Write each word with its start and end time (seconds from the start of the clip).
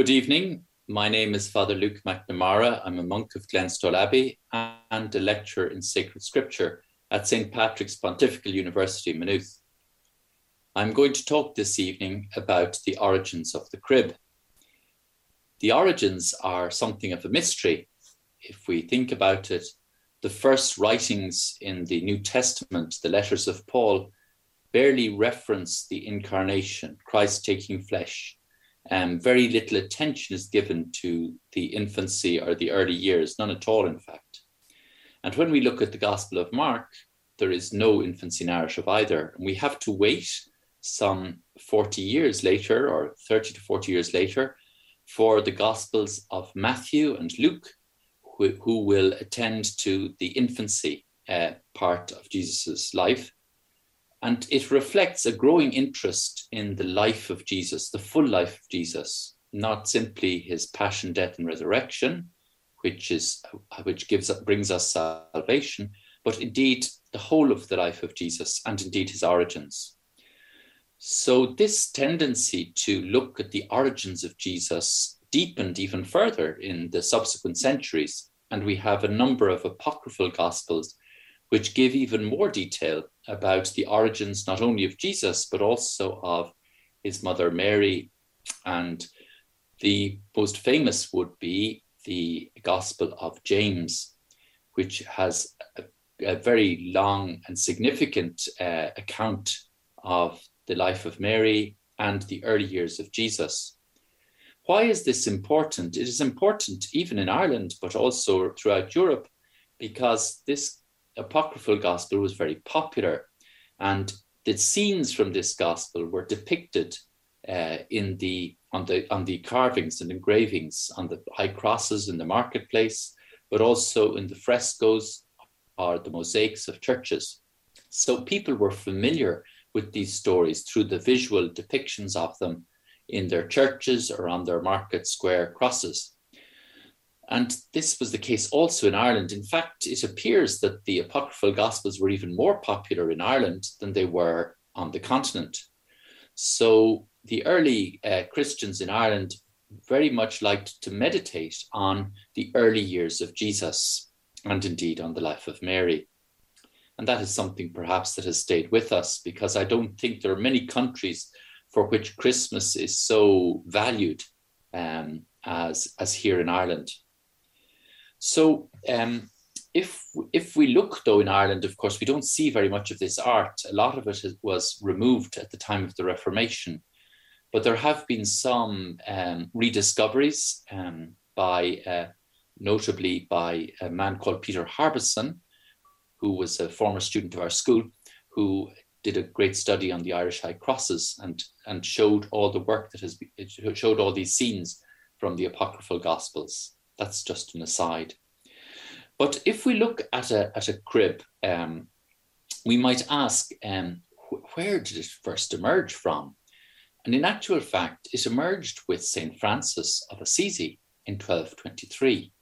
Good 0.00 0.08
evening. 0.08 0.64
My 0.88 1.10
name 1.10 1.34
is 1.34 1.50
Father 1.50 1.74
Luke 1.74 2.00
McNamara. 2.06 2.80
I'm 2.86 2.98
a 2.98 3.02
monk 3.02 3.34
of 3.34 3.46
Glenstal 3.48 3.94
Abbey 3.94 4.40
and 4.50 5.14
a 5.14 5.20
lecturer 5.20 5.66
in 5.66 5.82
sacred 5.82 6.22
scripture 6.22 6.82
at 7.10 7.28
St. 7.28 7.52
Patrick's 7.52 7.96
Pontifical 7.96 8.50
University, 8.50 9.12
Maynooth. 9.12 9.60
I'm 10.74 10.94
going 10.94 11.12
to 11.12 11.24
talk 11.26 11.54
this 11.54 11.78
evening 11.78 12.30
about 12.34 12.78
the 12.86 12.96
origins 12.96 13.54
of 13.54 13.68
the 13.68 13.76
crib. 13.76 14.14
The 15.60 15.72
origins 15.72 16.32
are 16.42 16.70
something 16.70 17.12
of 17.12 17.26
a 17.26 17.28
mystery. 17.28 17.86
If 18.40 18.68
we 18.68 18.80
think 18.80 19.12
about 19.12 19.50
it, 19.50 19.66
the 20.22 20.30
first 20.30 20.78
writings 20.78 21.58
in 21.60 21.84
the 21.84 22.00
New 22.00 22.20
Testament, 22.20 22.94
the 23.02 23.10
letters 23.10 23.46
of 23.46 23.66
Paul, 23.66 24.12
barely 24.72 25.10
reference 25.10 25.86
the 25.88 26.06
incarnation, 26.06 26.96
Christ 27.04 27.44
taking 27.44 27.82
flesh. 27.82 28.38
Um, 28.90 29.20
very 29.20 29.48
little 29.48 29.78
attention 29.78 30.34
is 30.34 30.46
given 30.46 30.90
to 31.02 31.34
the 31.52 31.66
infancy 31.66 32.40
or 32.40 32.54
the 32.54 32.70
early 32.70 32.94
years, 32.94 33.38
none 33.38 33.50
at 33.50 33.68
all, 33.68 33.86
in 33.86 33.98
fact. 33.98 34.40
And 35.22 35.34
when 35.34 35.50
we 35.50 35.60
look 35.60 35.82
at 35.82 35.92
the 35.92 35.98
Gospel 35.98 36.38
of 36.38 36.52
Mark, 36.52 36.86
there 37.38 37.50
is 37.50 37.72
no 37.72 38.02
infancy 38.02 38.44
narrative 38.44 38.88
either. 38.88 39.34
And 39.36 39.44
we 39.44 39.54
have 39.56 39.78
to 39.80 39.92
wait 39.92 40.30
some 40.80 41.40
40 41.60 42.00
years 42.00 42.42
later, 42.42 42.88
or 42.88 43.14
30 43.28 43.54
to 43.54 43.60
40 43.60 43.92
years 43.92 44.14
later, 44.14 44.56
for 45.06 45.42
the 45.42 45.50
Gospels 45.50 46.26
of 46.30 46.50
Matthew 46.54 47.16
and 47.16 47.36
Luke, 47.38 47.68
who, 48.22 48.50
who 48.62 48.84
will 48.84 49.12
attend 49.14 49.76
to 49.78 50.14
the 50.18 50.28
infancy 50.28 51.04
uh, 51.28 51.52
part 51.74 52.12
of 52.12 52.28
Jesus' 52.30 52.94
life 52.94 53.30
and 54.22 54.46
it 54.50 54.70
reflects 54.70 55.24
a 55.24 55.32
growing 55.32 55.72
interest 55.72 56.46
in 56.52 56.76
the 56.76 56.84
life 56.84 57.30
of 57.30 57.44
Jesus, 57.46 57.90
the 57.90 57.98
full 57.98 58.26
life 58.26 58.54
of 58.54 58.68
Jesus, 58.70 59.36
not 59.52 59.88
simply 59.88 60.38
his 60.38 60.66
passion, 60.66 61.12
death, 61.12 61.38
and 61.38 61.46
resurrection, 61.46 62.28
which 62.82 63.10
is 63.10 63.42
which 63.82 64.08
gives 64.08 64.30
brings 64.42 64.70
us 64.70 64.92
salvation, 64.92 65.90
but 66.24 66.40
indeed 66.40 66.86
the 67.12 67.18
whole 67.18 67.50
of 67.50 67.68
the 67.68 67.76
life 67.76 68.02
of 68.02 68.14
Jesus 68.14 68.60
and 68.66 68.80
indeed 68.82 69.10
his 69.10 69.22
origins. 69.22 69.96
So 70.98 71.46
this 71.46 71.90
tendency 71.90 72.72
to 72.76 73.00
look 73.02 73.40
at 73.40 73.50
the 73.50 73.64
origins 73.70 74.22
of 74.22 74.36
Jesus 74.36 75.18
deepened 75.32 75.78
even 75.78 76.04
further 76.04 76.54
in 76.54 76.90
the 76.90 77.02
subsequent 77.02 77.56
centuries, 77.56 78.30
and 78.50 78.64
we 78.64 78.76
have 78.76 79.02
a 79.02 79.08
number 79.08 79.48
of 79.48 79.64
apocryphal 79.64 80.30
gospels 80.30 80.94
which 81.48 81.74
give 81.74 81.94
even 81.94 82.24
more 82.24 82.50
detail 82.50 83.04
about 83.28 83.68
the 83.74 83.86
origins 83.86 84.46
not 84.46 84.62
only 84.62 84.84
of 84.84 84.98
Jesus, 84.98 85.46
but 85.46 85.62
also 85.62 86.20
of 86.22 86.52
his 87.02 87.22
mother 87.22 87.50
Mary. 87.50 88.10
And 88.64 89.06
the 89.80 90.20
most 90.36 90.58
famous 90.58 91.12
would 91.12 91.38
be 91.38 91.82
the 92.04 92.50
Gospel 92.62 93.14
of 93.18 93.42
James, 93.44 94.14
which 94.74 95.00
has 95.00 95.54
a, 95.76 95.84
a 96.24 96.36
very 96.36 96.90
long 96.94 97.40
and 97.46 97.58
significant 97.58 98.48
uh, 98.58 98.88
account 98.96 99.56
of 100.02 100.40
the 100.66 100.74
life 100.74 101.06
of 101.06 101.20
Mary 101.20 101.76
and 101.98 102.22
the 102.22 102.42
early 102.44 102.64
years 102.64 103.00
of 103.00 103.12
Jesus. 103.12 103.76
Why 104.64 104.82
is 104.82 105.04
this 105.04 105.26
important? 105.26 105.96
It 105.96 106.08
is 106.08 106.20
important 106.20 106.86
even 106.92 107.18
in 107.18 107.28
Ireland, 107.28 107.74
but 107.82 107.96
also 107.96 108.52
throughout 108.52 108.94
Europe, 108.94 109.28
because 109.78 110.42
this 110.46 110.79
apocryphal 111.16 111.76
gospel 111.76 112.18
was 112.18 112.34
very 112.34 112.56
popular, 112.64 113.26
and 113.78 114.12
the 114.44 114.56
scenes 114.56 115.12
from 115.12 115.32
this 115.32 115.54
gospel 115.54 116.06
were 116.06 116.24
depicted 116.24 116.96
uh, 117.48 117.78
in 117.90 118.16
the 118.18 118.56
on 118.72 118.84
the 118.84 119.10
on 119.12 119.24
the 119.24 119.38
carvings 119.38 120.00
and 120.00 120.10
engravings 120.10 120.90
on 120.96 121.08
the 121.08 121.22
high 121.32 121.48
crosses 121.48 122.08
in 122.08 122.18
the 122.18 122.24
marketplace, 122.24 123.14
but 123.50 123.60
also 123.60 124.14
in 124.14 124.26
the 124.26 124.34
frescoes 124.34 125.24
or 125.76 125.98
the 125.98 126.10
mosaics 126.10 126.68
of 126.68 126.80
churches. 126.80 127.40
So 127.88 128.22
people 128.22 128.54
were 128.54 128.70
familiar 128.70 129.44
with 129.74 129.92
these 129.92 130.14
stories 130.14 130.62
through 130.62 130.84
the 130.84 130.98
visual 130.98 131.48
depictions 131.48 132.16
of 132.16 132.38
them 132.38 132.66
in 133.08 133.28
their 133.28 133.46
churches 133.46 134.10
or 134.10 134.28
on 134.28 134.44
their 134.44 134.62
market 134.62 135.06
square 135.06 135.52
crosses. 135.56 136.14
And 137.30 137.56
this 137.72 138.00
was 138.00 138.10
the 138.10 138.18
case 138.18 138.50
also 138.50 138.88
in 138.88 138.94
Ireland. 138.94 139.30
In 139.30 139.44
fact, 139.44 139.86
it 139.86 140.02
appears 140.02 140.58
that 140.60 140.84
the 140.84 140.98
apocryphal 140.98 141.52
gospels 141.52 142.00
were 142.00 142.10
even 142.10 142.34
more 142.34 142.60
popular 142.60 143.10
in 143.12 143.20
Ireland 143.20 143.64
than 143.78 143.92
they 143.92 144.04
were 144.04 144.56
on 144.74 144.90
the 144.90 144.98
continent. 144.98 145.56
So 146.34 147.06
the 147.24 147.46
early 147.46 148.00
uh, 148.02 148.24
Christians 148.32 148.80
in 148.80 148.90
Ireland 148.90 149.34
very 149.88 150.10
much 150.10 150.42
liked 150.42 150.82
to 150.82 150.90
meditate 150.90 151.56
on 151.72 152.12
the 152.34 152.50
early 152.56 152.80
years 152.80 153.20
of 153.20 153.34
Jesus 153.34 154.10
and 154.44 154.64
indeed 154.64 155.00
on 155.00 155.14
the 155.14 155.20
life 155.20 155.46
of 155.46 155.62
Mary. 155.62 156.08
And 156.98 157.06
that 157.06 157.20
is 157.20 157.32
something 157.32 157.72
perhaps 157.72 158.14
that 158.14 158.24
has 158.24 158.40
stayed 158.40 158.72
with 158.72 158.92
us 158.92 159.20
because 159.24 159.56
I 159.56 159.64
don't 159.64 159.98
think 159.98 160.20
there 160.20 160.32
are 160.32 160.48
many 160.48 160.66
countries 160.66 161.30
for 161.72 161.86
which 161.86 162.16
Christmas 162.16 162.74
is 162.74 162.98
so 162.98 163.62
valued 163.66 164.22
um, 164.74 165.22
as, 165.44 165.94
as 165.98 166.12
here 166.12 166.40
in 166.40 166.48
Ireland. 166.48 166.90
So 168.20 168.68
um, 168.88 169.28
if 169.74 170.02
if 170.32 170.54
we 170.54 170.68
look 170.68 171.02
though 171.04 171.20
in 171.20 171.28
Ireland, 171.28 171.64
of 171.64 171.76
course, 171.76 171.98
we 171.98 172.04
don't 172.04 172.24
see 172.24 172.50
very 172.50 172.68
much 172.68 172.90
of 172.90 172.98
this 172.98 173.18
art. 173.18 173.60
A 173.68 173.72
lot 173.72 173.98
of 173.98 174.06
it 174.06 174.32
was 174.42 174.78
removed 174.82 175.36
at 175.38 175.50
the 175.50 175.56
time 175.56 175.84
of 175.84 175.94
the 175.96 176.04
Reformation, 176.04 176.82
but 177.52 177.64
there 177.64 177.76
have 177.76 178.06
been 178.06 178.24
some 178.24 178.98
um, 179.08 179.50
rediscoveries 179.54 180.62
um, 180.70 181.14
by, 181.34 181.80
uh, 181.86 182.06
notably 182.58 183.26
by 183.30 183.68
a 183.80 183.88
man 183.88 184.18
called 184.18 184.42
Peter 184.42 184.64
Harbison, 184.64 185.40
who 186.20 186.36
was 186.36 186.60
a 186.60 186.68
former 186.68 187.00
student 187.00 187.34
of 187.34 187.40
our 187.40 187.50
school, 187.50 187.82
who 188.32 188.68
did 189.02 189.16
a 189.16 189.22
great 189.22 189.56
study 189.56 189.90
on 189.90 190.02
the 190.02 190.12
Irish 190.12 190.42
High 190.42 190.52
Crosses 190.52 191.18
and 191.22 191.42
and 191.66 191.84
showed 191.84 192.26
all 192.32 192.52
the 192.52 192.60
work 192.60 192.90
that 192.90 193.00
has 193.00 193.18
showed 193.78 193.98
all 193.98 194.12
these 194.12 194.34
scenes 194.34 194.82
from 195.18 195.36
the 195.36 195.46
apocryphal 195.46 195.98
Gospels. 195.98 196.76
That's 197.00 197.24
just 197.24 197.54
an 197.54 197.62
aside. 197.62 198.14
But 199.18 199.42
if 199.46 199.64
we 199.64 199.74
look 199.74 200.02
at 200.12 200.30
a, 200.30 200.52
at 200.54 200.68
a 200.68 200.78
crib, 200.86 201.22
um, 201.42 201.88
we 202.66 202.76
might 202.76 203.06
ask, 203.10 203.50
um, 203.64 204.02
wh- 204.16 204.56
where 204.56 204.78
did 204.78 204.98
it 204.98 205.08
first 205.24 205.54
emerge 205.54 205.94
from? 205.94 206.36
And 207.04 207.14
in 207.14 207.24
actual 207.24 207.60
fact, 207.60 208.08
it 208.12 208.26
emerged 208.26 208.82
with 208.86 209.02
St. 209.02 209.38
Francis 209.38 210.06
of 210.10 210.20
Assisi 210.20 210.78
in 211.06 211.14
1223. 211.14 212.32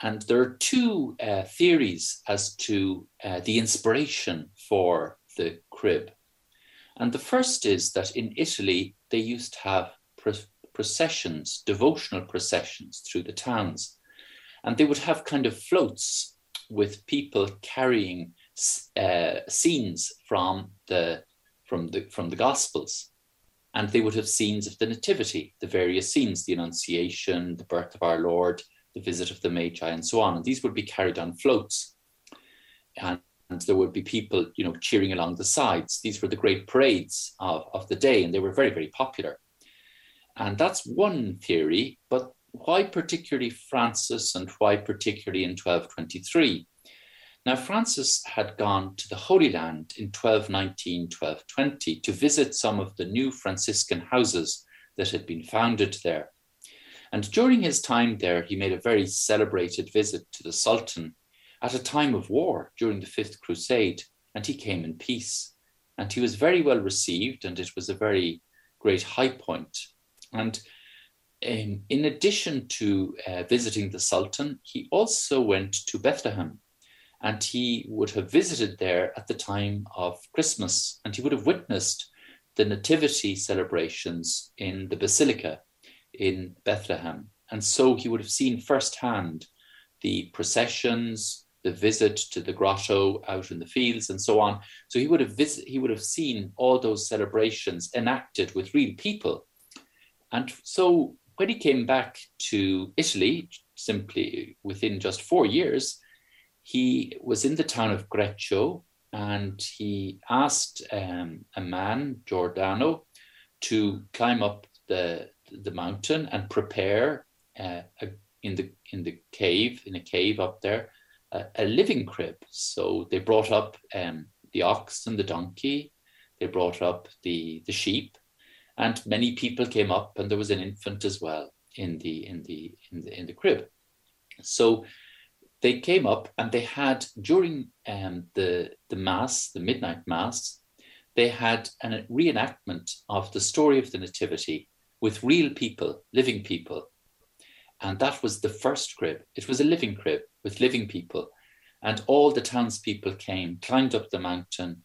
And 0.00 0.22
there 0.22 0.40
are 0.40 0.56
two 0.60 1.16
uh, 1.20 1.42
theories 1.42 2.22
as 2.26 2.56
to 2.56 3.06
uh, 3.22 3.40
the 3.40 3.58
inspiration 3.58 4.50
for 4.68 5.18
the 5.36 5.60
crib. 5.70 6.10
And 6.96 7.12
the 7.12 7.18
first 7.18 7.66
is 7.66 7.92
that 7.92 8.16
in 8.16 8.32
Italy, 8.36 8.96
they 9.10 9.18
used 9.18 9.54
to 9.54 9.60
have 9.60 9.90
processions, 10.78 11.64
devotional 11.66 12.24
processions 12.24 13.02
through 13.04 13.24
the 13.24 13.32
towns. 13.32 13.98
And 14.62 14.76
they 14.76 14.84
would 14.84 14.98
have 14.98 15.24
kind 15.24 15.44
of 15.44 15.58
floats 15.70 16.36
with 16.70 17.04
people 17.06 17.48
carrying 17.62 18.34
uh, 18.96 19.40
scenes 19.48 20.12
from 20.28 20.70
the, 20.86 21.24
from, 21.68 21.88
the, 21.88 22.02
from 22.14 22.30
the 22.30 22.36
Gospels. 22.36 23.10
And 23.74 23.88
they 23.88 24.00
would 24.00 24.14
have 24.14 24.28
scenes 24.28 24.68
of 24.68 24.78
the 24.78 24.86
Nativity, 24.86 25.56
the 25.60 25.66
various 25.66 26.12
scenes, 26.12 26.44
the 26.44 26.52
Annunciation, 26.52 27.56
the 27.56 27.64
birth 27.64 27.96
of 27.96 28.04
our 28.04 28.20
Lord, 28.20 28.62
the 28.94 29.00
visit 29.00 29.32
of 29.32 29.40
the 29.40 29.50
Magi, 29.50 29.88
and 29.88 30.06
so 30.06 30.20
on. 30.20 30.36
And 30.36 30.44
these 30.44 30.62
would 30.62 30.74
be 30.74 30.84
carried 30.84 31.18
on 31.18 31.32
floats. 31.32 31.96
And 32.96 33.18
and 33.50 33.62
there 33.62 33.76
would 33.76 33.94
be 33.94 34.02
people, 34.02 34.50
you 34.56 34.64
know, 34.64 34.74
cheering 34.76 35.12
along 35.12 35.36
the 35.36 35.44
sides. 35.44 36.00
These 36.02 36.20
were 36.20 36.28
the 36.28 36.36
great 36.36 36.66
parades 36.66 37.34
of, 37.40 37.64
of 37.72 37.88
the 37.88 37.96
day, 37.96 38.22
and 38.22 38.34
they 38.34 38.40
were 38.40 38.52
very, 38.52 38.68
very 38.68 38.88
popular. 38.88 39.38
And 40.38 40.56
that's 40.56 40.86
one 40.86 41.38
theory, 41.38 41.98
but 42.08 42.32
why 42.52 42.84
particularly 42.84 43.50
Francis 43.50 44.34
and 44.36 44.48
why 44.58 44.76
particularly 44.76 45.42
in 45.42 45.50
1223? 45.50 46.66
Now, 47.44 47.56
Francis 47.56 48.22
had 48.24 48.56
gone 48.56 48.94
to 48.96 49.08
the 49.08 49.16
Holy 49.16 49.50
Land 49.50 49.94
in 49.96 50.06
1219, 50.06 51.08
1220 51.18 52.00
to 52.00 52.12
visit 52.12 52.54
some 52.54 52.78
of 52.78 52.94
the 52.96 53.04
new 53.04 53.32
Franciscan 53.32 54.00
houses 54.00 54.64
that 54.96 55.10
had 55.10 55.26
been 55.26 55.42
founded 55.42 55.96
there. 56.04 56.30
And 57.10 57.28
during 57.30 57.62
his 57.62 57.80
time 57.80 58.18
there, 58.18 58.42
he 58.42 58.54
made 58.54 58.72
a 58.72 58.80
very 58.80 59.06
celebrated 59.06 59.90
visit 59.92 60.30
to 60.32 60.42
the 60.42 60.52
Sultan 60.52 61.16
at 61.62 61.74
a 61.74 61.82
time 61.82 62.14
of 62.14 62.30
war 62.30 62.70
during 62.78 63.00
the 63.00 63.06
Fifth 63.06 63.40
Crusade, 63.40 64.02
and 64.34 64.46
he 64.46 64.54
came 64.54 64.84
in 64.84 64.94
peace. 64.94 65.54
And 65.96 66.12
he 66.12 66.20
was 66.20 66.36
very 66.36 66.62
well 66.62 66.78
received, 66.78 67.44
and 67.44 67.58
it 67.58 67.70
was 67.74 67.88
a 67.88 67.94
very 67.94 68.42
great 68.78 69.02
high 69.02 69.30
point 69.30 69.76
and 70.32 70.60
um, 71.46 71.82
in 71.88 72.04
addition 72.04 72.66
to 72.68 73.16
uh, 73.26 73.42
visiting 73.44 73.90
the 73.90 74.00
Sultan, 74.00 74.58
he 74.62 74.88
also 74.90 75.40
went 75.40 75.72
to 75.86 75.98
Bethlehem 75.98 76.58
and 77.22 77.42
he 77.42 77.86
would 77.88 78.10
have 78.10 78.30
visited 78.30 78.78
there 78.78 79.16
at 79.16 79.26
the 79.26 79.34
time 79.34 79.86
of 79.94 80.18
Christmas 80.32 81.00
and 81.04 81.14
he 81.14 81.22
would 81.22 81.32
have 81.32 81.46
witnessed 81.46 82.10
the 82.56 82.64
nativity 82.64 83.36
celebrations 83.36 84.52
in 84.58 84.88
the 84.88 84.96
basilica 84.96 85.60
in 86.12 86.56
Bethlehem. 86.64 87.28
And 87.50 87.62
so 87.62 87.94
he 87.94 88.08
would 88.08 88.20
have 88.20 88.30
seen 88.30 88.60
firsthand 88.60 89.46
the 90.02 90.30
processions, 90.32 91.46
the 91.64 91.72
visit 91.72 92.16
to 92.16 92.40
the 92.40 92.52
grotto 92.52 93.22
out 93.26 93.50
in 93.50 93.58
the 93.58 93.66
fields 93.66 94.10
and 94.10 94.20
so 94.20 94.40
on. 94.40 94.60
So 94.88 94.98
he 94.98 95.08
would 95.08 95.20
have 95.20 95.36
visit, 95.36 95.66
he 95.66 95.78
would 95.78 95.90
have 95.90 96.02
seen 96.02 96.52
all 96.56 96.78
those 96.78 97.08
celebrations 97.08 97.90
enacted 97.94 98.54
with 98.54 98.74
real 98.74 98.94
people. 98.96 99.47
And 100.32 100.52
so 100.62 101.16
when 101.36 101.48
he 101.48 101.56
came 101.56 101.86
back 101.86 102.18
to 102.50 102.92
Italy, 102.96 103.48
simply 103.74 104.58
within 104.62 105.00
just 105.00 105.22
four 105.22 105.46
years, 105.46 105.98
he 106.62 107.16
was 107.20 107.44
in 107.44 107.54
the 107.54 107.64
town 107.64 107.90
of 107.90 108.08
Greccio 108.08 108.84
and 109.12 109.60
he 109.76 110.20
asked 110.28 110.82
um, 110.92 111.44
a 111.56 111.60
man, 111.60 112.20
Giordano, 112.26 113.06
to 113.62 114.02
climb 114.12 114.42
up 114.42 114.66
the, 114.88 115.30
the 115.50 115.70
mountain 115.70 116.28
and 116.30 116.50
prepare 116.50 117.26
uh, 117.58 117.82
a, 118.02 118.08
in 118.42 118.54
the 118.54 118.70
in 118.92 119.02
the 119.02 119.20
cave 119.32 119.82
in 119.86 119.96
a 119.96 120.00
cave 120.00 120.38
up 120.38 120.60
there 120.60 120.90
a, 121.32 121.46
a 121.56 121.64
living 121.64 122.06
crib. 122.06 122.36
So 122.50 123.08
they 123.10 123.18
brought 123.18 123.50
up 123.50 123.76
um, 123.94 124.26
the 124.52 124.62
ox 124.62 125.06
and 125.06 125.18
the 125.18 125.24
donkey. 125.24 125.92
They 126.40 126.46
brought 126.46 126.82
up 126.82 127.08
the 127.22 127.62
the 127.66 127.72
sheep, 127.72 128.16
and 128.78 129.04
many 129.04 129.34
people 129.34 129.66
came 129.66 129.90
up, 129.90 130.18
and 130.18 130.30
there 130.30 130.38
was 130.38 130.52
an 130.52 130.60
infant 130.60 131.04
as 131.04 131.20
well 131.20 131.50
in 131.74 131.98
the 131.98 132.26
in 132.26 132.42
the 132.44 132.74
in 132.92 133.02
the 133.02 133.18
in 133.18 133.26
the 133.26 133.32
crib. 133.34 133.66
So 134.40 134.84
they 135.60 135.80
came 135.80 136.06
up 136.06 136.28
and 136.38 136.52
they 136.52 136.60
had 136.60 137.04
during 137.20 137.70
um, 137.86 138.24
the 138.34 138.70
the 138.88 138.96
mass, 138.96 139.50
the 139.50 139.60
midnight 139.60 140.02
mass, 140.06 140.60
they 141.16 141.28
had 141.28 141.68
a 141.82 142.02
reenactment 142.08 142.92
of 143.08 143.32
the 143.32 143.40
story 143.40 143.80
of 143.80 143.90
the 143.90 143.98
nativity 143.98 144.68
with 145.00 145.24
real 145.24 145.50
people, 145.50 146.04
living 146.12 146.44
people, 146.44 146.90
and 147.80 147.98
that 147.98 148.22
was 148.22 148.40
the 148.40 148.48
first 148.48 148.96
crib. 148.96 149.22
It 149.34 149.48
was 149.48 149.60
a 149.60 149.64
living 149.64 149.96
crib 149.96 150.20
with 150.44 150.60
living 150.60 150.86
people, 150.86 151.28
and 151.82 152.02
all 152.06 152.30
the 152.30 152.40
townspeople 152.40 153.16
came, 153.16 153.58
climbed 153.60 153.96
up 153.96 154.10
the 154.10 154.20
mountain, 154.20 154.84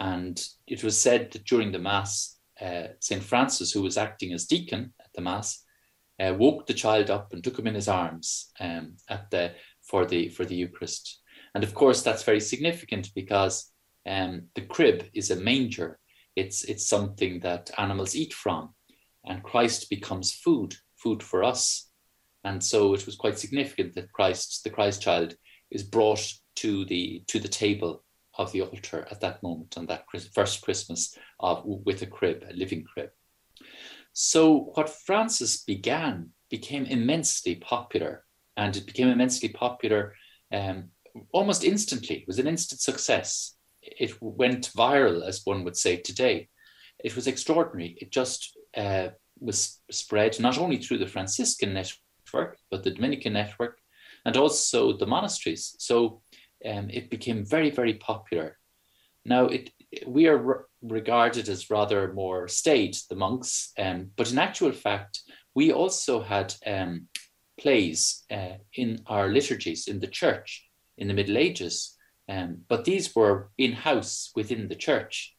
and 0.00 0.40
it 0.66 0.82
was 0.82 1.00
said 1.00 1.30
that 1.32 1.44
during 1.44 1.70
the 1.70 1.78
mass, 1.78 2.37
uh, 2.60 2.88
Saint 3.00 3.22
Francis, 3.22 3.72
who 3.72 3.82
was 3.82 3.96
acting 3.96 4.32
as 4.32 4.46
deacon 4.46 4.92
at 5.00 5.12
the 5.14 5.20
mass, 5.20 5.64
uh, 6.20 6.34
woke 6.36 6.66
the 6.66 6.74
child 6.74 7.10
up 7.10 7.32
and 7.32 7.42
took 7.42 7.58
him 7.58 7.66
in 7.66 7.74
his 7.74 7.88
arms 7.88 8.50
um, 8.60 8.96
at 9.08 9.30
the 9.30 9.52
for 9.82 10.04
the 10.04 10.28
for 10.28 10.44
the 10.44 10.56
Eucharist. 10.56 11.20
And 11.54 11.64
of 11.64 11.74
course, 11.74 12.02
that's 12.02 12.24
very 12.24 12.40
significant 12.40 13.10
because 13.14 13.70
um, 14.06 14.44
the 14.54 14.62
crib 14.62 15.04
is 15.14 15.30
a 15.30 15.36
manger. 15.36 15.98
It's 16.36 16.64
it's 16.64 16.86
something 16.86 17.40
that 17.40 17.70
animals 17.78 18.16
eat 18.16 18.32
from, 18.32 18.74
and 19.24 19.42
Christ 19.42 19.90
becomes 19.90 20.32
food, 20.32 20.74
food 20.96 21.22
for 21.22 21.44
us. 21.44 21.90
And 22.44 22.62
so 22.62 22.94
it 22.94 23.04
was 23.06 23.16
quite 23.16 23.38
significant 23.38 23.94
that 23.94 24.12
Christ, 24.12 24.62
the 24.64 24.70
Christ 24.70 25.02
child, 25.02 25.34
is 25.70 25.82
brought 25.82 26.32
to 26.56 26.84
the 26.86 27.22
to 27.28 27.38
the 27.38 27.48
table 27.48 28.02
of 28.38 28.52
the 28.52 28.62
altar 28.62 29.06
at 29.10 29.20
that 29.20 29.42
moment 29.42 29.76
on 29.76 29.86
that 29.86 30.04
first 30.32 30.62
Christmas 30.62 31.16
of 31.40 31.62
with 31.64 32.02
a 32.02 32.06
crib, 32.06 32.44
a 32.48 32.52
living 32.54 32.84
crib. 32.84 33.10
So 34.12 34.70
what 34.74 34.88
Francis 34.88 35.62
began 35.64 36.30
became 36.50 36.86
immensely 36.86 37.56
popular 37.56 38.24
and 38.56 38.76
it 38.76 38.86
became 38.86 39.08
immensely 39.08 39.48
popular 39.48 40.14
um, 40.52 40.90
almost 41.32 41.64
instantly. 41.64 42.16
It 42.16 42.26
was 42.26 42.38
an 42.38 42.46
instant 42.46 42.80
success. 42.80 43.56
It 43.82 44.20
went 44.20 44.72
viral, 44.76 45.26
as 45.26 45.42
one 45.44 45.64
would 45.64 45.76
say 45.76 45.96
today. 45.96 46.48
It 47.04 47.14
was 47.14 47.26
extraordinary. 47.26 47.96
It 48.00 48.10
just 48.10 48.56
uh, 48.76 49.08
was 49.38 49.80
spread 49.90 50.40
not 50.40 50.58
only 50.58 50.78
through 50.78 50.98
the 50.98 51.06
Franciscan 51.06 51.72
network, 51.74 52.58
but 52.70 52.82
the 52.82 52.90
Dominican 52.90 53.34
network, 53.34 53.78
and 54.24 54.36
also 54.36 54.96
the 54.96 55.06
monasteries. 55.06 55.76
So 55.78 56.22
um, 56.64 56.90
it 56.90 57.10
became 57.10 57.44
very, 57.44 57.70
very 57.70 57.94
popular. 57.94 58.58
Now, 59.24 59.46
it, 59.46 59.70
we 60.06 60.26
are 60.26 60.36
re- 60.36 60.54
regarded 60.82 61.48
as 61.48 61.70
rather 61.70 62.12
more 62.12 62.48
staid, 62.48 62.96
the 63.08 63.16
monks, 63.16 63.72
um, 63.78 64.10
but 64.16 64.30
in 64.30 64.38
actual 64.38 64.72
fact, 64.72 65.20
we 65.54 65.72
also 65.72 66.22
had 66.22 66.54
um, 66.66 67.08
plays 67.58 68.24
uh, 68.30 68.56
in 68.74 69.00
our 69.06 69.28
liturgies 69.28 69.88
in 69.88 70.00
the 70.00 70.06
church 70.06 70.66
in 70.96 71.08
the 71.08 71.14
Middle 71.14 71.38
Ages, 71.38 71.96
um, 72.28 72.58
but 72.68 72.84
these 72.84 73.14
were 73.14 73.50
in 73.58 73.72
house 73.72 74.30
within 74.34 74.68
the 74.68 74.76
church. 74.76 75.34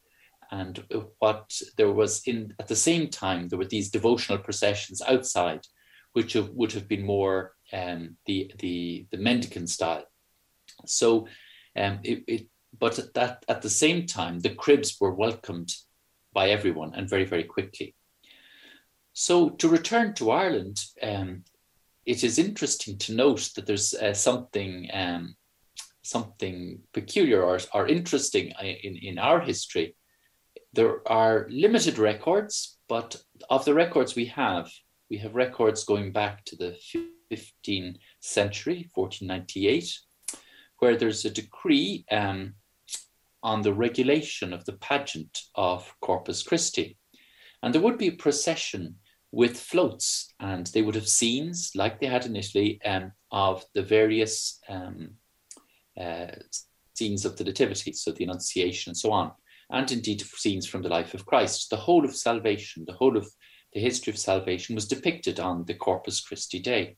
And 0.52 0.84
what 1.20 1.62
there 1.78 1.92
was 1.92 2.24
in 2.26 2.56
at 2.60 2.68
the 2.68 2.76
same 2.76 3.10
time, 3.10 3.48
there 3.48 3.60
were 3.60 3.66
these 3.66 3.92
devotional 3.92 4.40
processions 4.40 5.02
outside, 5.08 5.62
which 6.14 6.36
would 6.36 6.72
have 6.72 6.88
been 6.88 7.06
more 7.06 7.54
um, 7.72 8.18
the 8.26 8.52
the 8.58 9.06
the 9.12 9.18
mendicant 9.18 9.70
style. 9.70 10.06
So, 10.90 11.28
um, 11.76 12.00
it, 12.04 12.24
it 12.28 12.48
but 12.78 13.00
at 13.00 13.14
that 13.14 13.46
at 13.48 13.62
the 13.62 13.70
same 13.70 14.06
time, 14.06 14.40
the 14.40 14.56
cribs 14.56 14.98
were 15.00 15.14
welcomed 15.14 15.74
by 16.34 16.50
everyone 16.50 16.94
and 16.96 17.10
very 17.10 17.26
very 17.26 17.44
quickly. 17.44 17.96
So 19.14 19.50
to 19.50 19.68
return 19.68 20.14
to 20.16 20.32
Ireland, 20.32 20.80
um, 21.02 21.44
it 22.06 22.24
is 22.24 22.40
interesting 22.40 22.98
to 23.00 23.16
note 23.16 23.50
that 23.56 23.66
there's 23.66 23.94
uh, 23.94 24.14
something 24.14 24.90
um, 24.94 25.36
something 26.10 26.80
peculiar 26.94 27.44
or, 27.44 27.60
or 27.74 27.88
interesting 27.88 28.54
uh, 28.60 28.64
in, 28.64 28.96
in 28.98 29.20
our 29.20 29.40
history. 29.40 29.96
There 30.74 31.08
are 31.08 31.48
limited 31.50 31.98
records, 31.98 32.78
but 32.88 33.16
of 33.50 33.66
the 33.66 33.74
records 33.74 34.16
we 34.16 34.26
have, 34.26 34.72
we 35.10 35.18
have 35.18 35.36
records 35.36 35.84
going 35.84 36.12
back 36.12 36.46
to 36.46 36.56
the 36.56 36.78
15th 37.32 37.98
century, 38.20 38.90
1498, 38.94 40.00
where 40.80 40.96
there's 40.96 41.26
a 41.26 41.30
decree 41.30 42.06
um, 42.12 42.54
on 43.44 43.62
the 43.62 43.74
regulation 43.74 44.54
of 44.54 44.66
the 44.66 44.74
pageant 44.74 45.40
of 45.56 45.94
Corpus 46.02 46.44
Christi. 46.44 46.98
And 47.62 47.74
there 47.74 47.82
would 47.82 47.98
be 47.98 48.08
a 48.08 48.14
procession 48.14 48.96
with 49.32 49.60
floats, 49.60 50.34
and 50.40 50.68
they 50.68 50.82
would 50.82 50.96
have 50.96 51.08
scenes 51.08 51.72
like 51.76 52.00
they 52.00 52.08
had 52.08 52.26
in 52.26 52.36
Italy 52.36 52.80
um, 52.84 53.12
of 53.32 53.64
the 53.74 53.84
various 53.84 54.60
um, 54.68 55.12
uh, 56.00 56.28
scenes 56.96 57.26
of 57.26 57.38
the 57.38 57.44
Nativity, 57.44 57.94
so 57.94 58.12
the 58.12 58.24
Annunciation 58.24 58.92
and 58.92 58.98
so 58.98 59.12
on, 59.12 59.32
and 59.70 59.92
indeed 59.92 60.22
scenes 60.22 60.68
from 60.68 60.82
the 60.82 60.90
life 60.90 61.14
of 61.14 61.26
Christ. 61.26 61.70
The 61.70 61.78
whole 61.78 62.06
of 62.06 62.16
salvation, 62.16 62.86
the 62.88 62.94
whole 62.94 63.18
of 63.18 63.28
the 63.74 63.80
history 63.80 64.12
of 64.12 64.18
salvation 64.18 64.74
was 64.76 64.88
depicted 64.88 65.40
on 65.40 65.66
the 65.66 65.76
Corpus 65.76 66.22
Christi 66.22 66.60
Day. 66.60 66.98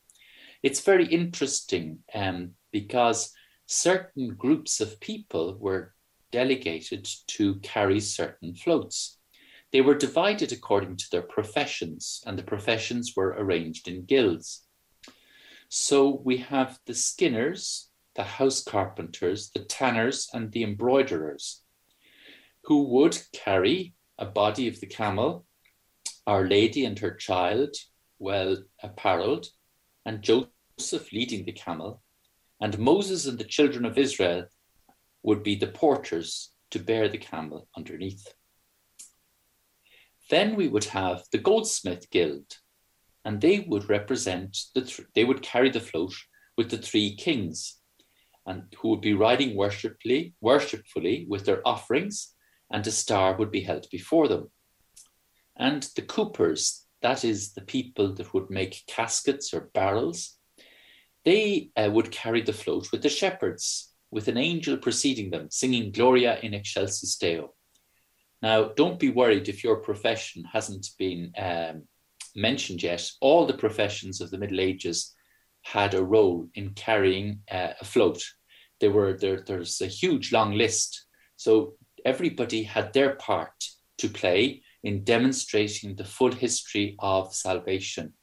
It's 0.63 0.81
very 0.81 1.05
interesting 1.07 1.99
um, 2.13 2.51
because 2.71 3.33
certain 3.71 4.35
groups 4.35 4.81
of 4.81 4.99
people 4.99 5.57
were 5.57 5.93
delegated 6.31 7.07
to 7.27 7.55
carry 7.59 8.01
certain 8.01 8.53
floats. 8.53 9.17
They 9.71 9.79
were 9.79 9.95
divided 9.95 10.51
according 10.51 10.97
to 10.97 11.05
their 11.09 11.21
professions, 11.21 12.21
and 12.25 12.37
the 12.37 12.43
professions 12.43 13.13
were 13.15 13.29
arranged 13.29 13.87
in 13.87 14.03
guilds. 14.03 14.65
So 15.69 16.21
we 16.25 16.37
have 16.37 16.79
the 16.85 16.93
skinners, 16.93 17.89
the 18.15 18.23
house 18.23 18.61
carpenters, 18.61 19.51
the 19.51 19.63
tanners, 19.63 20.27
and 20.33 20.51
the 20.51 20.63
embroiderers, 20.63 21.63
who 22.65 22.83
would 22.89 23.17
carry 23.31 23.93
a 24.17 24.25
body 24.25 24.67
of 24.67 24.81
the 24.81 24.87
camel, 24.87 25.45
Our 26.27 26.45
Lady 26.45 26.83
and 26.83 26.99
her 26.99 27.15
child, 27.15 27.75
well 28.19 28.57
apparelled, 28.83 29.47
and 30.05 30.21
Joseph 30.21 31.13
leading 31.13 31.45
the 31.45 31.53
camel, 31.53 32.00
and 32.61 32.77
Moses 32.77 33.25
and 33.25 33.39
the 33.39 33.43
children 33.43 33.85
of 33.85 33.97
Israel 33.97 34.45
would 35.23 35.41
be 35.43 35.55
the 35.55 35.67
porters 35.67 36.53
to 36.69 36.79
bear 36.79 37.09
the 37.09 37.17
camel 37.17 37.67
underneath. 37.75 38.33
Then 40.29 40.55
we 40.55 40.67
would 40.67 40.85
have 40.85 41.23
the 41.31 41.39
Goldsmith 41.39 42.09
Guild, 42.11 42.59
and 43.25 43.41
they 43.41 43.59
would 43.59 43.89
represent 43.89 44.57
the 44.73 44.81
th- 44.81 45.07
they 45.15 45.25
would 45.25 45.41
carry 45.41 45.69
the 45.69 45.79
float 45.79 46.13
with 46.57 46.69
the 46.69 46.77
three 46.77 47.15
kings, 47.15 47.79
and 48.45 48.63
who 48.77 48.89
would 48.89 49.01
be 49.01 49.13
riding 49.13 49.57
worshipfully, 49.57 50.33
worshipfully 50.39 51.25
with 51.27 51.45
their 51.45 51.67
offerings, 51.67 52.33
and 52.71 52.85
a 52.87 52.91
star 52.91 53.35
would 53.35 53.51
be 53.51 53.61
held 53.61 53.87
before 53.91 54.27
them. 54.27 54.49
And 55.57 55.83
the 55.95 56.01
coopers, 56.03 56.85
that 57.01 57.25
is 57.25 57.53
the 57.53 57.61
people 57.61 58.13
that 58.15 58.33
would 58.33 58.49
make 58.49 58.83
caskets 58.87 59.53
or 59.53 59.69
barrels, 59.73 60.37
they 61.25 61.71
uh, 61.75 61.89
would 61.91 62.11
carry 62.11 62.41
the 62.41 62.53
float 62.53 62.91
with 62.91 63.01
the 63.01 63.09
shepherds, 63.09 63.93
with 64.09 64.27
an 64.27 64.37
angel 64.37 64.77
preceding 64.77 65.29
them, 65.29 65.47
singing 65.49 65.91
Gloria 65.91 66.39
in 66.41 66.53
excelsis 66.53 67.15
Deo. 67.17 67.53
Now, 68.41 68.69
don't 68.75 68.99
be 68.99 69.09
worried 69.09 69.49
if 69.49 69.63
your 69.63 69.77
profession 69.77 70.43
hasn't 70.51 70.87
been 70.97 71.31
um, 71.37 71.83
mentioned 72.35 72.81
yet. 72.81 73.07
All 73.21 73.45
the 73.45 73.53
professions 73.53 74.19
of 74.19 74.31
the 74.31 74.37
Middle 74.37 74.59
Ages 74.59 75.13
had 75.63 75.93
a 75.93 76.03
role 76.03 76.47
in 76.55 76.71
carrying 76.71 77.41
uh, 77.51 77.73
a 77.79 77.85
float. 77.85 78.23
There 78.79 78.91
were 78.91 79.13
there, 79.13 79.43
there's 79.45 79.79
a 79.81 79.87
huge 79.87 80.31
long 80.31 80.53
list. 80.53 81.05
So 81.35 81.75
everybody 82.03 82.63
had 82.63 82.93
their 82.93 83.15
part 83.15 83.53
to 83.99 84.09
play 84.09 84.63
in 84.83 85.03
demonstrating 85.03 85.95
the 85.95 86.03
full 86.03 86.31
history 86.31 86.95
of 86.99 87.35
salvation 87.35 88.13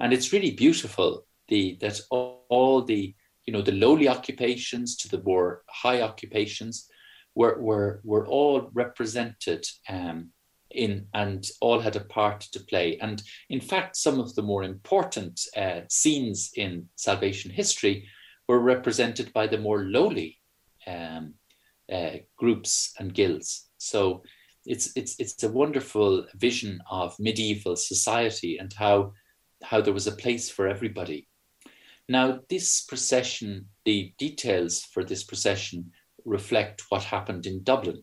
And 0.00 0.12
it's 0.12 0.32
really 0.32 0.50
beautiful 0.52 1.26
the 1.50 1.76
that 1.80 2.00
all, 2.10 2.46
all 2.48 2.82
the 2.82 3.14
you 3.46 3.52
know 3.52 3.62
the 3.62 3.72
lowly 3.72 4.08
occupations 4.08 4.96
to 4.96 5.08
the 5.08 5.22
more 5.22 5.62
high 5.68 6.00
occupations 6.00 6.88
were 7.34 7.60
were 7.60 8.00
were 8.04 8.26
all 8.26 8.70
represented 8.72 9.66
um, 9.88 10.30
in 10.70 11.06
and 11.14 11.46
all 11.60 11.80
had 11.80 11.96
a 11.96 12.04
part 12.04 12.40
to 12.52 12.60
play. 12.60 12.96
And 13.00 13.22
in 13.48 13.60
fact, 13.60 13.96
some 13.96 14.20
of 14.20 14.34
the 14.34 14.42
more 14.42 14.62
important 14.62 15.40
uh, 15.56 15.80
scenes 15.88 16.50
in 16.56 16.88
salvation 16.96 17.50
history 17.50 18.08
were 18.48 18.60
represented 18.60 19.32
by 19.32 19.46
the 19.46 19.58
more 19.58 19.84
lowly 19.84 20.38
um, 20.86 21.34
uh, 21.92 22.16
groups 22.36 22.94
and 22.98 23.14
guilds. 23.14 23.68
So 23.78 24.22
it's 24.66 24.92
it's 24.96 25.16
it's 25.18 25.42
a 25.42 25.48
wonderful 25.48 26.26
vision 26.34 26.80
of 26.90 27.18
medieval 27.18 27.76
society 27.76 28.58
and 28.58 28.72
how 28.72 29.12
how 29.62 29.80
there 29.80 29.94
was 29.94 30.06
a 30.06 30.12
place 30.12 30.50
for 30.50 30.68
everybody. 30.68 31.29
Now, 32.10 32.40
this 32.48 32.80
procession, 32.80 33.66
the 33.84 34.12
details 34.18 34.82
for 34.82 35.04
this 35.04 35.22
procession 35.22 35.92
reflect 36.24 36.82
what 36.88 37.04
happened 37.04 37.46
in 37.46 37.62
Dublin. 37.62 38.02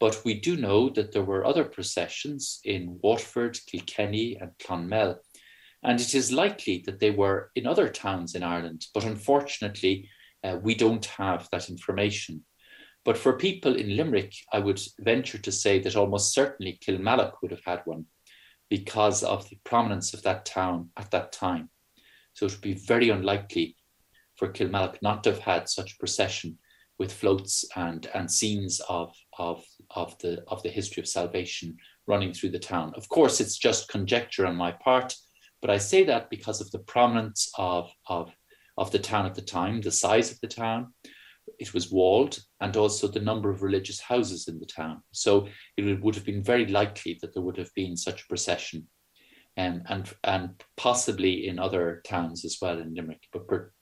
But 0.00 0.20
we 0.24 0.34
do 0.34 0.56
know 0.56 0.90
that 0.90 1.12
there 1.12 1.22
were 1.22 1.44
other 1.44 1.62
processions 1.62 2.58
in 2.64 2.98
Waterford, 3.04 3.56
Kilkenny, 3.68 4.36
and 4.40 4.50
Clonmel. 4.58 5.20
And 5.84 6.00
it 6.00 6.12
is 6.12 6.32
likely 6.32 6.82
that 6.86 6.98
they 6.98 7.12
were 7.12 7.52
in 7.54 7.68
other 7.68 7.88
towns 7.88 8.34
in 8.34 8.42
Ireland, 8.42 8.86
but 8.92 9.04
unfortunately, 9.04 10.08
uh, 10.42 10.56
we 10.60 10.74
don't 10.74 11.06
have 11.06 11.46
that 11.52 11.70
information. 11.70 12.44
But 13.04 13.16
for 13.16 13.38
people 13.38 13.76
in 13.76 13.96
Limerick, 13.96 14.34
I 14.52 14.58
would 14.58 14.82
venture 14.98 15.38
to 15.38 15.52
say 15.52 15.78
that 15.78 15.94
almost 15.94 16.34
certainly 16.34 16.80
Kilmallock 16.84 17.34
would 17.42 17.52
have 17.52 17.64
had 17.64 17.82
one 17.84 18.06
because 18.68 19.22
of 19.22 19.48
the 19.48 19.60
prominence 19.62 20.14
of 20.14 20.22
that 20.24 20.46
town 20.46 20.90
at 20.96 21.12
that 21.12 21.30
time. 21.30 21.70
So 22.32 22.46
it 22.46 22.52
would 22.52 22.60
be 22.60 22.74
very 22.74 23.10
unlikely 23.10 23.76
for 24.36 24.48
Kilmallock 24.48 24.98
not 25.02 25.22
to 25.24 25.30
have 25.30 25.40
had 25.40 25.68
such 25.68 25.98
procession 25.98 26.58
with 26.98 27.12
floats 27.12 27.64
and, 27.76 28.06
and 28.14 28.30
scenes 28.30 28.80
of, 28.88 29.14
of, 29.38 29.64
of, 29.96 30.18
the, 30.18 30.42
of 30.48 30.62
the 30.62 30.68
history 30.68 31.00
of 31.00 31.08
salvation 31.08 31.76
running 32.06 32.32
through 32.32 32.50
the 32.50 32.58
town. 32.58 32.92
Of 32.96 33.08
course, 33.08 33.40
it's 33.40 33.56
just 33.56 33.88
conjecture 33.88 34.46
on 34.46 34.56
my 34.56 34.72
part, 34.72 35.14
but 35.60 35.70
I 35.70 35.78
say 35.78 36.04
that 36.04 36.30
because 36.30 36.60
of 36.60 36.70
the 36.70 36.78
prominence 36.80 37.50
of, 37.56 37.90
of, 38.06 38.30
of 38.76 38.90
the 38.90 38.98
town 38.98 39.26
at 39.26 39.34
the 39.34 39.42
time, 39.42 39.80
the 39.80 39.90
size 39.90 40.30
of 40.30 40.40
the 40.40 40.48
town, 40.48 40.92
it 41.58 41.74
was 41.74 41.90
walled, 41.90 42.38
and 42.60 42.76
also 42.76 43.08
the 43.08 43.20
number 43.20 43.50
of 43.50 43.62
religious 43.62 44.00
houses 44.00 44.48
in 44.48 44.58
the 44.58 44.66
town. 44.66 45.02
So 45.12 45.48
it 45.76 46.02
would 46.02 46.14
have 46.14 46.24
been 46.24 46.42
very 46.42 46.66
likely 46.66 47.18
that 47.20 47.34
there 47.34 47.42
would 47.42 47.56
have 47.56 47.74
been 47.74 47.96
such 47.96 48.22
a 48.22 48.26
procession, 48.28 48.86
um, 49.56 49.82
and 49.88 50.12
and 50.24 50.64
possibly 50.76 51.48
in 51.48 51.58
other 51.58 52.02
towns 52.06 52.44
as 52.44 52.58
well 52.60 52.78
in 52.78 52.94
Limerick, 52.94 53.22
but 53.32 53.46
per, 53.46 53.72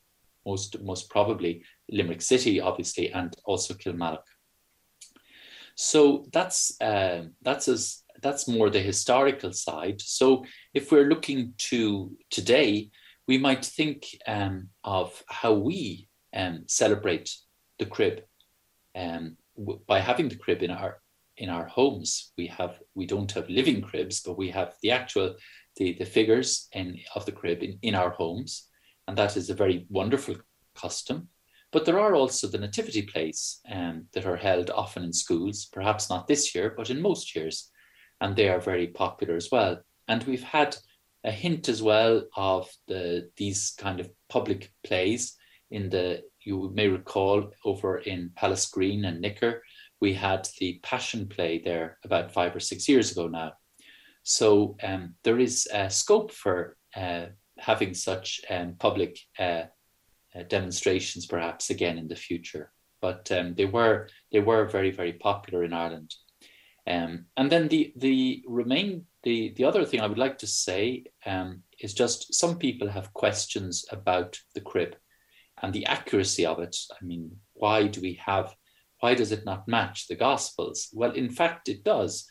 most 0.47 0.81
most 0.83 1.11
probably 1.11 1.63
Limerick 1.91 2.23
City, 2.23 2.61
obviously, 2.61 3.13
and 3.13 3.37
also 3.45 3.75
Kilmallock. 3.75 4.25
So 5.75 6.27
that's 6.33 6.81
uh, 6.81 7.25
that's 7.43 7.69
as 7.69 8.03
that's 8.23 8.49
more 8.49 8.71
the 8.71 8.81
historical 8.81 9.53
side. 9.53 10.01
So 10.01 10.45
if 10.75 10.91
we're 10.91 11.09
looking 11.09 11.55
to 11.71 12.17
today, 12.31 12.91
we 13.29 13.39
might 13.39 13.65
think 13.65 14.07
um, 14.27 14.71
of 14.83 15.23
how 15.29 15.53
we 15.53 16.09
um, 16.35 16.65
celebrate 16.67 17.31
the 17.79 17.87
crib. 17.87 18.23
Um, 18.97 19.37
w- 19.57 19.81
by 19.87 20.01
having 20.01 20.29
the 20.29 20.37
crib 20.37 20.63
in 20.63 20.71
our 20.71 21.01
in 21.39 21.49
our 21.49 21.67
homes, 21.67 22.33
we 22.37 22.47
have 22.49 22.79
we 22.95 23.07
don't 23.07 23.33
have 23.33 23.49
living 23.49 23.81
cribs, 23.81 24.21
but 24.21 24.37
we 24.37 24.51
have 24.51 24.75
the 24.83 24.91
actual 24.91 25.37
the 25.77 25.95
the 25.95 26.05
figures 26.05 26.69
in 26.73 26.99
of 27.15 27.25
the 27.25 27.33
crib 27.33 27.63
in, 27.63 27.79
in 27.83 27.95
our 27.95 28.11
homes, 28.11 28.69
and 29.07 29.17
that 29.17 29.37
is 29.37 29.49
a 29.49 29.55
very 29.55 29.87
wonderful 29.89 30.37
custom. 30.75 31.29
But 31.71 31.85
there 31.85 32.01
are 32.01 32.15
also 32.15 32.49
the 32.49 32.59
nativity 32.59 33.03
plays 33.03 33.61
um, 33.71 34.07
that 34.13 34.25
are 34.27 34.37
held 34.37 34.71
often 34.71 35.05
in 35.05 35.13
schools, 35.13 35.67
perhaps 35.73 36.09
not 36.09 36.27
this 36.27 36.55
year, 36.55 36.73
but 36.77 36.91
in 36.91 37.01
most 37.01 37.37
years, 37.37 37.71
and 38.21 38.35
they 38.35 38.49
are 38.49 38.61
very 38.61 38.89
popular 38.89 39.37
as 39.37 39.51
well. 39.53 39.81
And 40.09 40.25
we've 40.25 40.43
had 40.43 40.77
a 41.25 41.31
hint 41.31 41.69
as 41.69 41.83
well 41.83 42.23
of 42.37 42.71
the 42.87 43.31
these 43.37 43.75
kind 43.79 44.01
of 44.01 44.11
public 44.29 44.73
plays 44.85 45.37
in 45.71 45.91
the 45.91 46.23
you 46.41 46.71
may 46.75 46.89
recall 46.89 47.53
over 47.65 47.99
in 47.99 48.31
Palace 48.35 48.67
Green 48.67 49.05
and 49.05 49.21
Nicker, 49.21 49.63
we 50.01 50.15
had 50.15 50.49
the 50.59 50.81
Passion 50.83 51.29
Play 51.29 51.61
there 51.65 51.99
about 52.05 52.33
five 52.33 52.55
or 52.55 52.61
six 52.61 52.89
years 52.89 53.13
ago 53.13 53.29
now. 53.29 53.53
So 54.23 54.77
um, 54.83 55.15
there 55.25 55.39
is 55.39 55.69
a 55.73 55.91
scope 55.91 56.33
for 56.33 56.77
uh, 56.97 57.27
having 57.59 57.95
such 57.95 58.41
um, 58.51 58.75
public 58.79 59.19
uh, 59.39 59.65
uh, 60.35 60.43
demonstrations, 60.49 61.27
perhaps 61.27 61.71
again 61.71 61.99
in 61.99 62.09
the 62.09 62.17
future. 62.17 62.73
But 63.01 63.31
um, 63.33 63.55
they 63.55 63.65
were 63.65 64.09
they 64.33 64.41
were 64.41 64.67
very 64.67 64.91
very 64.91 65.13
popular 65.15 65.65
in 65.65 65.73
Ireland. 65.73 66.15
Um, 66.87 67.27
and 67.37 67.51
then 67.51 67.69
the 67.69 67.93
the 67.97 68.43
remain 68.47 69.07
the 69.23 69.53
the 69.57 69.65
other 69.65 69.85
thing 69.85 70.01
I 70.01 70.07
would 70.07 70.19
like 70.19 70.39
to 70.39 70.47
say 70.47 71.05
um, 71.27 71.63
is 71.81 71.95
just 71.95 72.35
some 72.35 72.59
people 72.59 72.89
have 72.89 73.13
questions 73.15 73.85
about 73.91 74.39
the 74.55 74.61
crib 74.61 74.97
and 75.63 75.73
the 75.73 75.87
accuracy 75.87 76.47
of 76.47 76.59
it. 76.61 76.77
I 76.91 77.05
mean, 77.05 77.37
why 77.55 77.87
do 77.89 78.01
we 78.01 78.15
have, 78.25 78.55
why 79.01 79.15
does 79.15 79.33
it 79.33 79.45
not 79.45 79.69
match 79.69 80.07
the 80.07 80.17
Gospels? 80.17 80.89
Well, 80.93 81.13
in 81.13 81.31
fact, 81.31 81.69
it 81.69 81.85
does. 81.85 82.27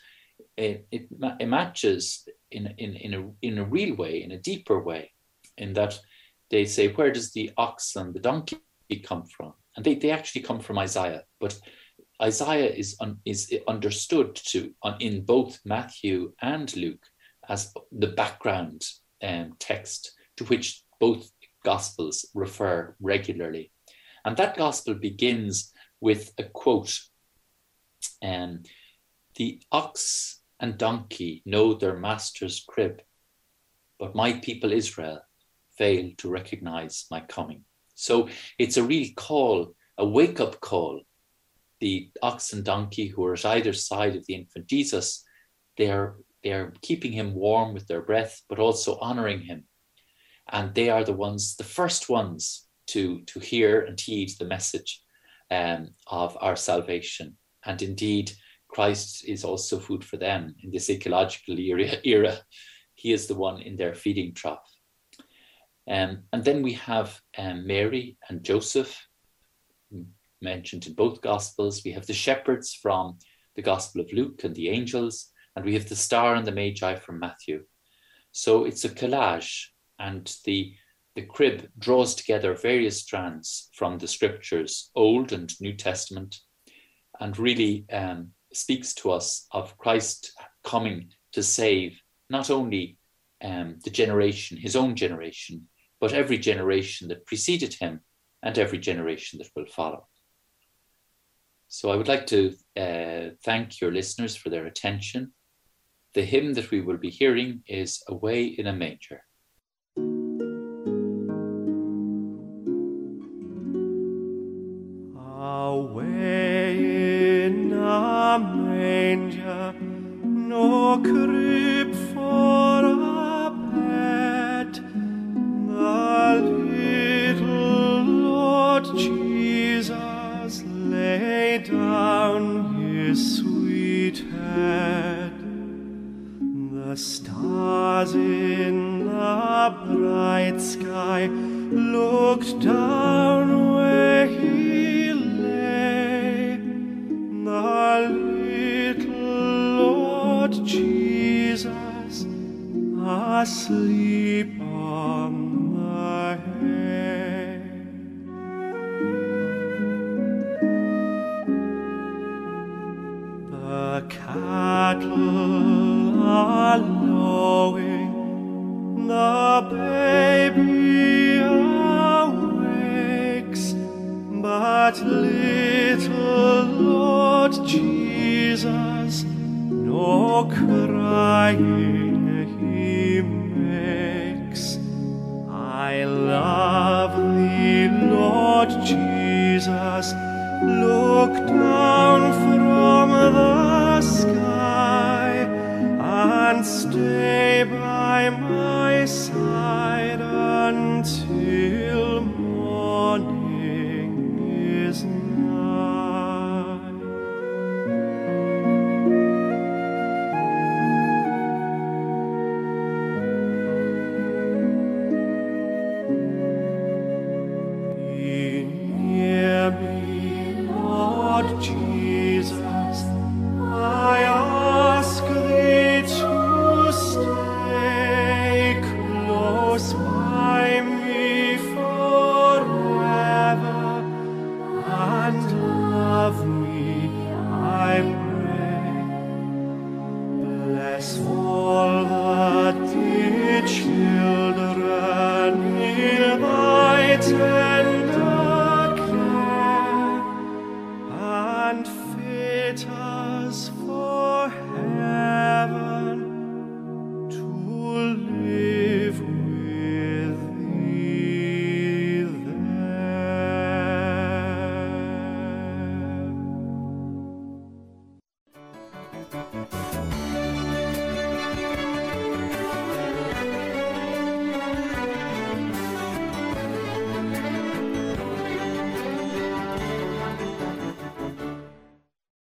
It, 0.56 0.86
it, 0.90 1.08
it 1.40 1.46
matches 1.46 2.28
in, 2.50 2.66
in, 2.78 2.94
in, 2.94 3.14
a, 3.14 3.30
in 3.42 3.58
a 3.58 3.64
real 3.64 3.94
way, 3.96 4.22
in 4.22 4.32
a 4.32 4.38
deeper 4.38 4.82
way, 4.82 5.12
in 5.56 5.72
that 5.74 5.98
they 6.50 6.64
say, 6.64 6.88
where 6.88 7.12
does 7.12 7.32
the 7.32 7.50
ox 7.56 7.96
and 7.96 8.14
the 8.14 8.20
donkey 8.20 8.58
come 9.04 9.24
from? 9.24 9.54
And 9.76 9.84
they, 9.84 9.94
they 9.94 10.10
actually 10.10 10.42
come 10.42 10.60
from 10.60 10.78
Isaiah, 10.78 11.24
but 11.40 11.58
Isaiah 12.20 12.70
is, 12.70 12.96
un, 13.00 13.18
is 13.24 13.54
understood 13.68 14.34
to 14.34 14.72
in 14.98 15.24
both 15.24 15.60
Matthew 15.64 16.32
and 16.42 16.74
Luke 16.76 17.04
as 17.48 17.72
the 17.92 18.08
background 18.08 18.84
um, 19.22 19.52
text 19.58 20.12
to 20.36 20.44
which 20.44 20.82
both 21.00 21.30
Gospels 21.64 22.26
refer 22.34 22.96
regularly. 23.00 23.72
And 24.24 24.36
that 24.36 24.56
Gospel 24.56 24.94
begins 24.94 25.72
with 26.00 26.32
a 26.38 26.44
quote 26.44 27.00
um, 28.22 28.62
The 29.36 29.60
ox 29.72 30.40
and 30.60 30.78
donkey 30.78 31.42
know 31.44 31.74
their 31.74 31.96
master's 31.96 32.64
crib, 32.68 33.02
but 33.98 34.14
my 34.14 34.34
people 34.34 34.72
Israel 34.72 35.20
fail 35.76 36.10
to 36.18 36.30
recognize 36.30 37.06
my 37.10 37.20
coming. 37.20 37.64
So 37.94 38.28
it's 38.58 38.76
a 38.76 38.82
real 38.82 39.08
call, 39.16 39.74
a 39.96 40.06
wake 40.06 40.40
up 40.40 40.60
call. 40.60 41.02
The 41.80 42.10
ox 42.22 42.52
and 42.52 42.64
donkey 42.64 43.06
who 43.06 43.24
are 43.24 43.34
at 43.34 43.44
either 43.44 43.72
side 43.72 44.16
of 44.16 44.26
the 44.26 44.34
infant 44.34 44.66
Jesus, 44.66 45.24
they 45.76 45.90
are, 45.90 46.16
they 46.42 46.52
are 46.52 46.72
keeping 46.82 47.12
him 47.12 47.34
warm 47.34 47.72
with 47.72 47.86
their 47.86 48.02
breath, 48.02 48.42
but 48.48 48.58
also 48.58 48.98
honoring 48.98 49.42
him 49.42 49.64
and 50.50 50.74
they 50.74 50.90
are 50.90 51.04
the 51.04 51.12
ones, 51.12 51.56
the 51.56 51.64
first 51.64 52.08
ones 52.08 52.66
to 52.88 53.22
to 53.26 53.38
hear 53.38 53.80
and 53.82 54.00
heed 54.00 54.30
the 54.38 54.46
message 54.46 55.02
um, 55.50 55.90
of 56.06 56.36
our 56.40 56.56
salvation. 56.56 57.36
And 57.64 57.80
indeed, 57.82 58.32
Christ 58.68 59.24
is 59.26 59.44
also 59.44 59.78
food 59.78 60.04
for 60.04 60.16
them 60.16 60.54
in 60.62 60.70
this 60.70 60.90
ecological 60.90 61.58
era. 61.58 61.96
era. 62.04 62.38
He 62.94 63.12
is 63.12 63.26
the 63.26 63.34
one 63.34 63.62
in 63.62 63.76
their 63.76 63.94
feeding 63.94 64.34
trough. 64.34 64.68
Um, 65.88 66.24
and 66.32 66.44
then 66.44 66.62
we 66.62 66.74
have 66.74 67.20
um, 67.38 67.66
Mary 67.66 68.18
and 68.28 68.44
Joseph 68.44 69.08
mentioned 70.42 70.86
in 70.86 70.94
both 70.94 71.22
Gospels. 71.22 71.82
We 71.84 71.92
have 71.92 72.06
the 72.06 72.12
shepherds 72.12 72.74
from 72.74 73.18
the 73.56 73.62
Gospel 73.62 74.02
of 74.02 74.12
Luke 74.12 74.44
and 74.44 74.54
the 74.54 74.68
angels, 74.68 75.30
and 75.56 75.64
we 75.64 75.74
have 75.74 75.88
the 75.88 75.96
star 75.96 76.34
and 76.34 76.46
the 76.46 76.52
Magi 76.52 76.96
from 76.96 77.18
Matthew. 77.18 77.64
So 78.32 78.64
it's 78.64 78.84
a 78.84 78.90
collage 78.90 79.64
and 79.98 80.32
the 80.44 80.74
the 81.18 81.26
crib 81.26 81.68
draws 81.76 82.14
together 82.14 82.54
various 82.54 83.00
strands 83.00 83.70
from 83.74 83.98
the 83.98 84.06
scriptures, 84.06 84.92
Old 84.94 85.32
and 85.32 85.52
New 85.60 85.72
Testament, 85.72 86.36
and 87.18 87.36
really 87.36 87.86
um, 87.92 88.28
speaks 88.52 88.94
to 88.94 89.10
us 89.10 89.48
of 89.50 89.76
Christ 89.78 90.30
coming 90.62 91.10
to 91.32 91.42
save 91.42 92.00
not 92.30 92.50
only 92.50 92.98
um, 93.42 93.80
the 93.82 93.90
generation, 93.90 94.58
his 94.58 94.76
own 94.76 94.94
generation, 94.94 95.66
but 96.00 96.12
every 96.12 96.38
generation 96.38 97.08
that 97.08 97.26
preceded 97.26 97.74
him 97.74 97.98
and 98.44 98.56
every 98.56 98.78
generation 98.78 99.40
that 99.40 99.50
will 99.56 99.66
follow. 99.66 100.06
So 101.66 101.90
I 101.90 101.96
would 101.96 102.06
like 102.06 102.28
to 102.28 102.54
uh, 102.76 103.30
thank 103.42 103.80
your 103.80 103.90
listeners 103.90 104.36
for 104.36 104.50
their 104.50 104.66
attention. 104.66 105.32
The 106.14 106.22
hymn 106.24 106.54
that 106.54 106.70
we 106.70 106.80
will 106.80 106.96
be 106.96 107.10
hearing 107.10 107.64
is 107.66 108.04
Away 108.06 108.44
in 108.44 108.68
a 108.68 108.72
Manger. 108.72 109.22
away 115.78 117.44
in 117.46 117.72
a 117.72 118.38
manger, 118.38 119.72
no 120.22 120.98
crib 120.98 121.94
for 122.12 122.84
a 122.84 123.50
bed. 123.74 124.72
The 125.68 126.26
little 126.72 128.02
Lord 128.30 128.84
Jesus 128.96 130.62
lay 130.66 131.58
down 131.58 132.42
his 132.82 133.38
sweet 133.38 134.18
head. 134.32 135.32
The 136.72 136.96
stars 136.96 138.14
in 138.14 139.06
the 139.06 139.74
bright 139.86 140.60
sky 140.60 141.26
looked 141.26 142.58
down 142.60 143.47
Jesus 150.50 152.24
asleep 153.06 154.60
on 154.60 155.57